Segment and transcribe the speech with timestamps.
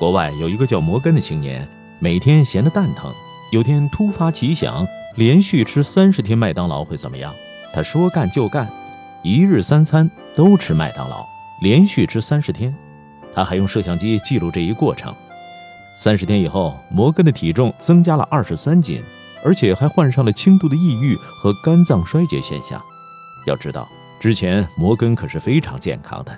[0.00, 1.68] 国外有一个叫摩根的青年，
[1.98, 3.12] 每天闲得蛋疼，
[3.52, 7.30] 有天突发奇想，连续吃三十天麦当劳会怎么样？
[7.74, 8.66] 他说干就干，
[9.22, 11.26] 一日三餐都吃麦当劳，
[11.60, 12.74] 连续吃三十天。
[13.34, 15.14] 他还用摄像机记录这一过程。
[15.98, 19.02] 三十天以后，摩根的体重增加了二十三斤，
[19.44, 22.80] 而且还患上了轻度的抑郁和肝脏衰竭现象。
[23.46, 23.86] 要知道，
[24.18, 26.32] 之前摩根可是非常健康的。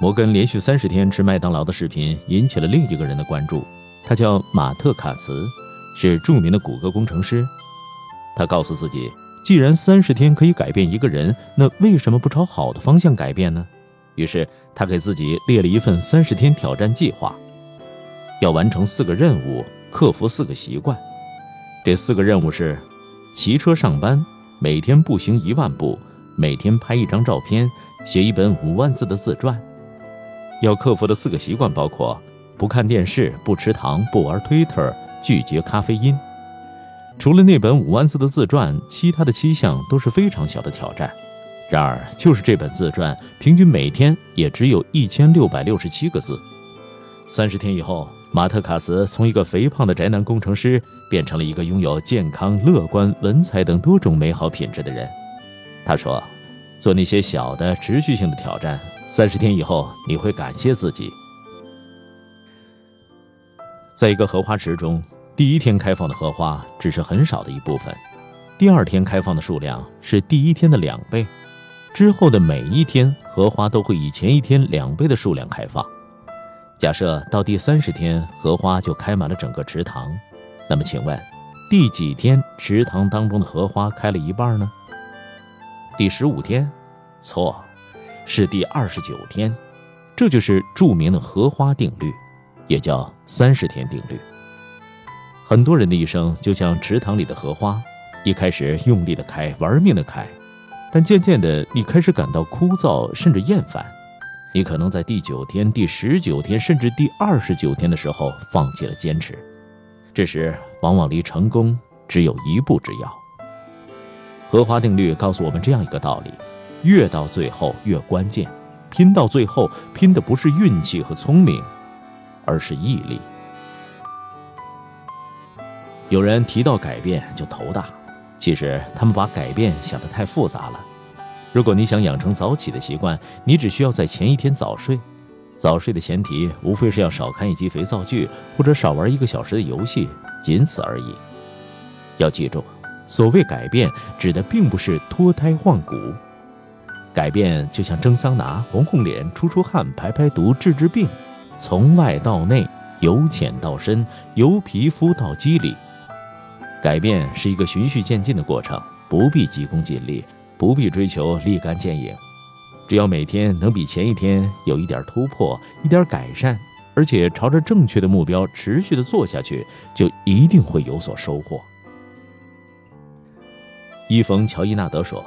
[0.00, 3.62] 摩根连续三十天吃麦当劳的视频引起了另一个人的关注，
[4.06, 5.46] 他叫马特·卡茨，
[5.94, 7.44] 是著名的谷歌工程师。
[8.34, 9.10] 他告诉自己，
[9.44, 13.66] 既然三十天可以改变一个人，那为什么不朝好的方向改变呢？
[14.14, 17.34] 于是他给自己列了一份三十天挑战计划，
[18.40, 20.96] 要完成四个任务，克服四个习惯。
[21.84, 22.78] 这四个任务是：
[23.36, 24.24] 骑车上班，
[24.60, 25.98] 每天步行一万步，
[26.38, 27.68] 每天拍一张照片，
[28.06, 29.60] 写一本五万字的自传。
[30.60, 32.20] 要克服的四个习惯包括：
[32.56, 36.16] 不看电视、不吃糖、不玩 Twitter、拒绝咖啡因。
[37.18, 41.10] 除了那本五万字的自传，其他的七项都是非常小的挑战。
[41.70, 46.38] 然而，就是这本自传，平均每天也只有一千六百六十七个字。
[47.28, 55.08] 三十天以后，马特·卡斯从一个肥胖的宅男工程师，变成了一个拥有健康、乐观、文采等多种美好品质的人。
[55.84, 56.22] 他说
[56.80, 58.78] ：“做那些小的、持续性的挑战。”
[59.12, 61.10] 三十天以后，你会感谢自己。
[63.96, 65.02] 在一个荷花池中，
[65.34, 67.92] 第一天开放的荷花只是很少的一部分，
[68.56, 71.26] 第二天开放的数量是第一天的两倍，
[71.92, 75.84] 之后的每一天荷花都会以前一天两倍的数量开放。
[76.78, 80.08] 假设到第三十天荷花就开满了整个池塘，
[80.68, 81.20] 那么请问，
[81.68, 84.70] 第几天池塘当中的荷花开了一半呢？
[85.98, 86.70] 第十五天？
[87.20, 87.60] 错。
[88.24, 89.54] 是第二十九天，
[90.14, 92.12] 这就是著名的荷花定律，
[92.66, 94.18] 也叫三十天定律。
[95.44, 97.82] 很多人的一生就像池塘里的荷花，
[98.24, 100.26] 一开始用力的开，玩命的开，
[100.92, 103.84] 但渐渐的你开始感到枯燥，甚至厌烦。
[104.52, 109.38] 你可能在第九天、第十九天，甚至第二十九天的时候放弃了坚持，
[110.12, 113.12] 这时往往离成功只有一步之遥。
[114.48, 116.32] 荷花定律告诉我们这样一个道理。
[116.82, 118.50] 越到最后越关键，
[118.90, 121.62] 拼到最后拼的不是运气和聪明，
[122.44, 123.20] 而是毅力。
[126.08, 127.88] 有人提到改变就头大，
[128.36, 130.80] 其实他们把改变想得太复杂了。
[131.52, 134.98] 如果你想养成早起的习惯，你只需要在前一天早睡。
[135.56, 140.08] 早睡的前提无非是要少看一集肥皂剧，或者少玩一个小时的游戏，
[140.42, 141.14] 仅此而已。
[142.16, 142.64] 要记住，
[143.06, 145.94] 所谓改变，指的并不是脱胎换骨。
[147.12, 151.08] 改变就像蒸桑拿，红红脸，出出汗，排排毒，治治病，
[151.58, 152.64] 从外到内，
[153.00, 155.74] 由浅到深，由皮肤到肌理。
[156.80, 160.24] 改变是一个循序渐进的过程，不必急功近利，
[160.56, 162.14] 不必追求立竿见影。
[162.88, 166.56] 只要每天能比前一天有一点突破，一点改善，
[166.94, 171.60] 而且朝着正确的目标持续的做下去，就一定会有所收获。
[174.08, 175.24] 伊冯·乔伊纳德说。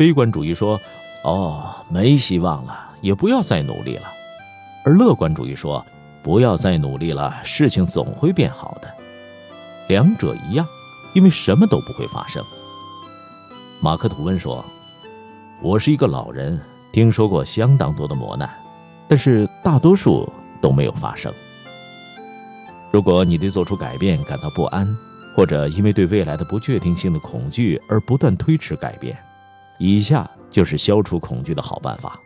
[0.00, 0.80] 悲观主义说
[1.24, 4.04] ：“哦，没希望了，也不要再努力了。”
[4.82, 5.84] 而乐观主义说
[6.24, 8.88] ：“不要再努力了，事情总会变好的。”
[9.90, 10.66] 两者一样，
[11.14, 12.42] 因为什么都不会发生。
[13.82, 14.64] 马克吐温说
[15.60, 16.58] ：“我是一个老人，
[16.94, 18.48] 听说过相当多的磨难，
[19.06, 20.26] 但是大多数
[20.62, 21.30] 都没有发生。
[22.90, 24.88] 如果你对做出改变感到不安，
[25.36, 29.14] 或者因为对未来的不确定性的恐惧而不断推迟改变，
[29.82, 32.20] 以下就是消除恐惧的好办法：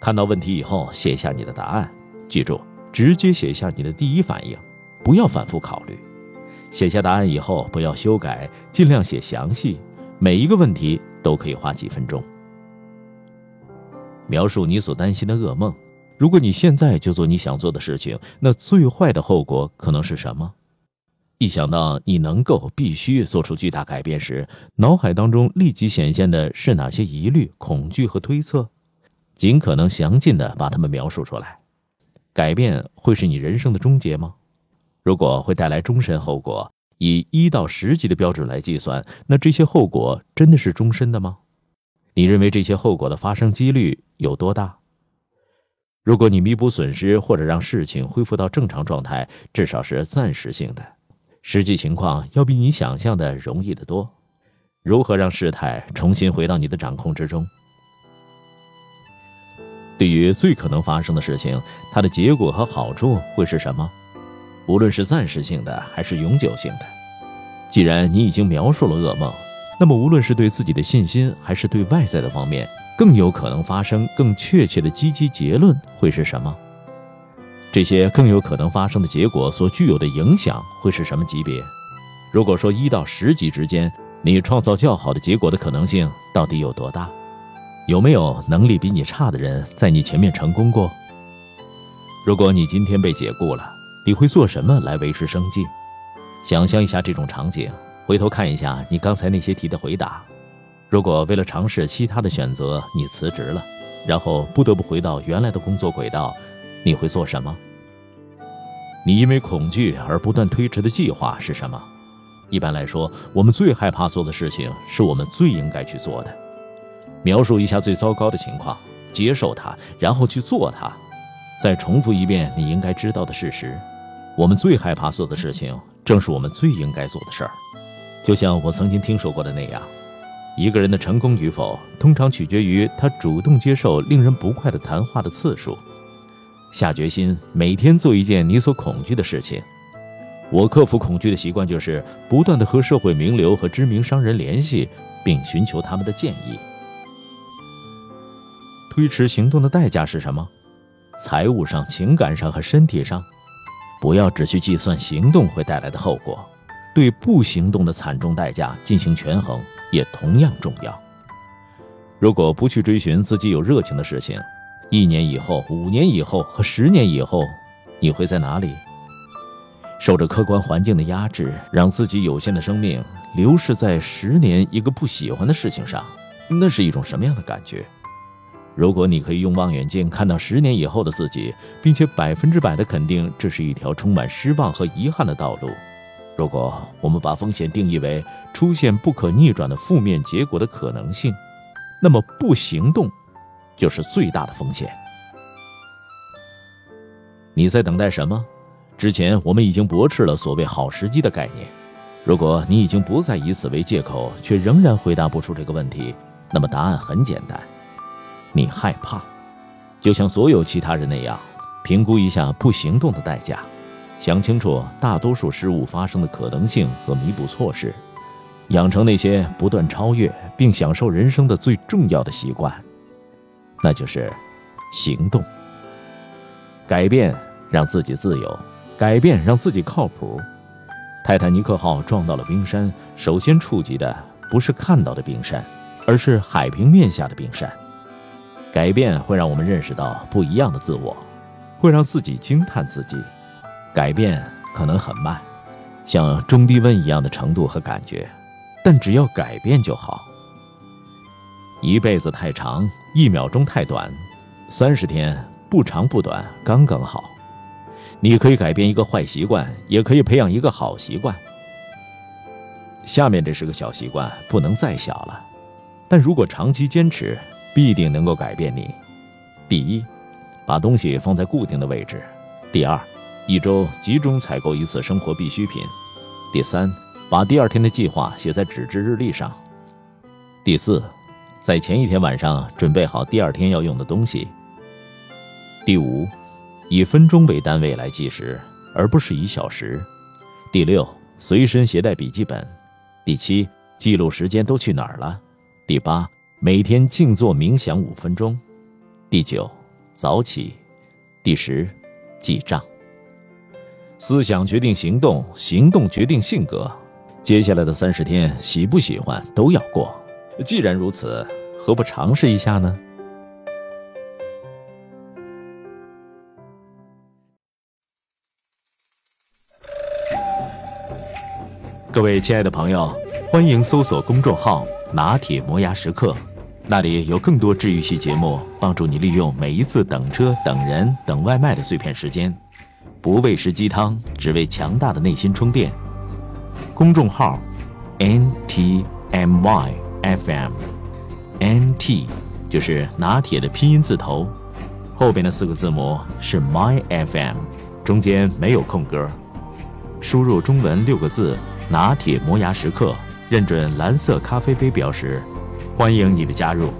[0.00, 1.88] 看到问题以后，写下你的答案。
[2.28, 2.60] 记住，
[2.92, 4.58] 直接写下你的第一反应，
[5.04, 5.96] 不要反复考虑。
[6.72, 9.78] 写下答案以后，不要修改，尽量写详细。
[10.18, 12.20] 每一个问题都可以花几分钟。
[14.26, 15.72] 描述你所担心的噩梦。
[16.18, 20.52] 如果你现在就做你想做的事情，那最坏的后果可能是什么？
[21.42, 28.68] 一想到你能够必须做出巨大改变时，脑海当中立即显现的是哪些疑虑、恐惧和推测？
[29.34, 31.58] 尽可能详尽的把它们描述出来。
[32.34, 34.34] 改变会是你人生的终结吗？
[35.02, 41.38] 如果会带来终身后果，以一到十级的标准来计算，那这些后果真的是终身的吗？
[42.12, 44.76] 你认为这些后果的发生几率有多大？
[46.04, 50.99] 如果你弥补损失或者让事情恢复到正常状态，至少是暂时性的。
[51.42, 54.08] 实际情况要比你想象的容易得多。
[54.82, 57.46] 如何让事态重新回到你的掌控之中？
[59.98, 61.60] 对于最可能发生的事情，
[61.92, 63.90] 它的结果和好处会是什么？
[64.66, 66.86] 无论是暂时性的还是永久性的。
[67.68, 69.32] 既然你已经描述了噩梦，
[69.78, 76.56] 那么无论是对自己的信心，还是对外在的方面，更有可能发生更确切的积极结论会是什么？
[77.72, 81.62] 这些更有可能发生的结果所具有的影响会是什么级别？
[82.32, 87.08] 如果说一到十级之间，你创造较好的结果的可能性到底有多大？
[87.86, 90.90] 有没有能力比你差的人在你前面成功过？
[92.26, 93.64] 如果你今天被解雇了，
[94.06, 95.64] 你会做什么来维持生计？
[96.44, 97.70] 想象一下这种场景，
[98.04, 100.22] 回头看一下你刚才那些题的回答。
[100.88, 103.64] 如果为了尝试其他的选择，你辞职了，
[104.06, 106.34] 然后不得不回到原来的工作轨道，
[106.82, 107.54] 你会做什么？
[109.06, 111.80] 你因为恐惧而不断推迟的计划是什么？
[112.50, 116.36] 一般来说，我们最害怕做的事情是我们最应该去做的。
[117.22, 118.76] 描述一下最糟糕的情况，
[119.12, 120.90] 接受它，然后去做它。
[121.62, 123.78] 再重复一遍你应该知道的事实：
[124.36, 127.50] 我们最害怕做的事情，正是我们最应该做的事儿。
[128.24, 129.82] 就像我曾经听说过的那样，
[130.56, 135.76] 一个人的成功与否，通常取决于他主动接受令人不快的谈话的次数。
[136.72, 139.62] 下决心每天做一件你所恐惧的事情。
[140.50, 144.88] 我克服恐惧的习惯就是不断的和社会名流和知名商人联系，
[145.24, 146.58] 并寻求他们的建议。
[148.92, 150.46] 推迟行动的代价是什么？
[151.22, 153.22] 财务上、情感上和身体上。
[154.00, 156.42] 不要只去计算行动会带来的后果，
[156.94, 159.60] 对不行动的惨重代价进行权衡
[159.92, 160.98] 也同样重要。
[162.18, 164.40] 如果不去追寻自己有热情的事情，
[164.90, 167.44] 一年以后、五年以后和十年以后，
[168.00, 168.74] 你会在哪里？
[170.00, 173.00] 受着客观环境的压制，让自己有限的生命
[173.36, 176.04] 流逝在十年一个不喜欢的事情上，
[176.48, 177.86] 那是一种什么样的感觉？
[178.74, 185.70] 如果你可以用望远镜看到十年以后的自己，并且百分之百的肯定这是一条充满失望和遗憾的道路，
[186.36, 191.32] 如果我们把风险定义为出现不可逆转的负面结果的可能性，
[192.02, 193.08] 那么不行动
[193.80, 194.88] 就是最大的风险。
[197.54, 198.44] 你在等待什么？
[198.98, 201.66] 之前我们已经驳斥了所谓好时机的概念。
[202.22, 206.14] 如果你已经不再以此为借口，却仍然回答不出这个问题，
[206.52, 207.58] 那么答案很简单。
[208.52, 209.22] 你害怕，
[210.00, 211.40] 就像所有其他人那样，
[211.82, 213.60] 评估一下不行动的代价，
[214.18, 217.94] 想清楚大多数失误发生的可能性和弥补措施，
[218.68, 222.72] 养成那些不断超越并享受人生的最重要的习惯，
[223.82, 224.32] 那就是
[224.92, 225.44] 行动。
[226.86, 227.34] 改变
[227.70, 228.58] 让自己自由，
[228.98, 230.40] 改变让自己靠谱。
[231.22, 234.16] 泰坦尼克号撞到了冰山，首先触及的
[234.50, 235.64] 不是看到的冰山，
[236.06, 237.70] 而是海平面下的冰山。
[238.72, 241.16] 改变会让我们认识到不一样的自我，
[241.78, 243.16] 会让自己惊叹自己。
[243.92, 244.42] 改变
[244.74, 245.40] 可能很慢，
[246.04, 248.28] 像中低温一样的程度和感觉，
[248.84, 250.20] 但只要改变就好。
[251.82, 254.12] 一辈子太长，一秒钟太短，
[254.68, 255.36] 三十天
[255.68, 257.30] 不长不短，刚刚好。
[258.20, 261.34] 你可以改变一个坏习惯，也可以培养一个好习惯。
[263.04, 265.40] 下面这是个小习惯，不能再小了，
[266.08, 267.38] 但如果长期坚持。
[267.72, 268.92] 必定能够改变你。
[269.68, 270.04] 第一，
[270.66, 272.16] 把东西放在固定的位置；
[272.72, 272.98] 第二，
[273.46, 275.84] 一周集中采购一次生活必需品；
[276.52, 276.92] 第三，
[277.30, 279.48] 把第二天的计划写在纸质日历上；
[280.64, 281.00] 第四，
[281.60, 284.46] 在前一天晚上准备好第二天要用的东西；
[285.84, 286.26] 第五，
[286.88, 288.58] 以分钟为单位来计时，
[288.94, 289.98] 而不是以小时；
[290.72, 291.06] 第六，
[291.38, 292.62] 随身携带笔记本；
[293.26, 295.38] 第七，记录时间都去哪儿了；
[295.86, 296.28] 第八。
[296.62, 298.58] 每天静坐冥想五分钟。
[299.30, 299.70] 第九，
[300.12, 300.74] 早起。
[301.42, 301.88] 第十，
[302.38, 302.82] 记账。
[304.18, 306.90] 思想决定行动，行动决定性格。
[307.42, 310.14] 接下来的三十天，喜不喜欢都要过。
[310.64, 311.46] 既然如此，
[311.78, 312.94] 何不尝试一下呢？
[322.12, 323.14] 各位亲爱的朋友，
[323.50, 326.34] 欢迎搜索公众号“拿铁磨牙时刻”。
[326.86, 332.54] 那里有更多治愈系节目，帮助你利用每一次等车、等人、等外卖的碎片时间，
[333.22, 335.90] 不喂食鸡汤，只为强大的内心充电。
[336.92, 337.58] 公众号
[338.18, 342.26] ：N T M Y F M，N T
[342.68, 344.48] 就是拿铁的拼音字头，
[345.14, 347.56] 后边的四个字母是 My F M，
[348.04, 349.28] 中间没有空格。
[350.20, 351.56] 输入中文六个字
[351.88, 353.14] “拿铁磨牙时刻”，
[353.48, 355.42] 认准蓝色咖啡杯标识。
[355.96, 356.92] 欢迎你的加入。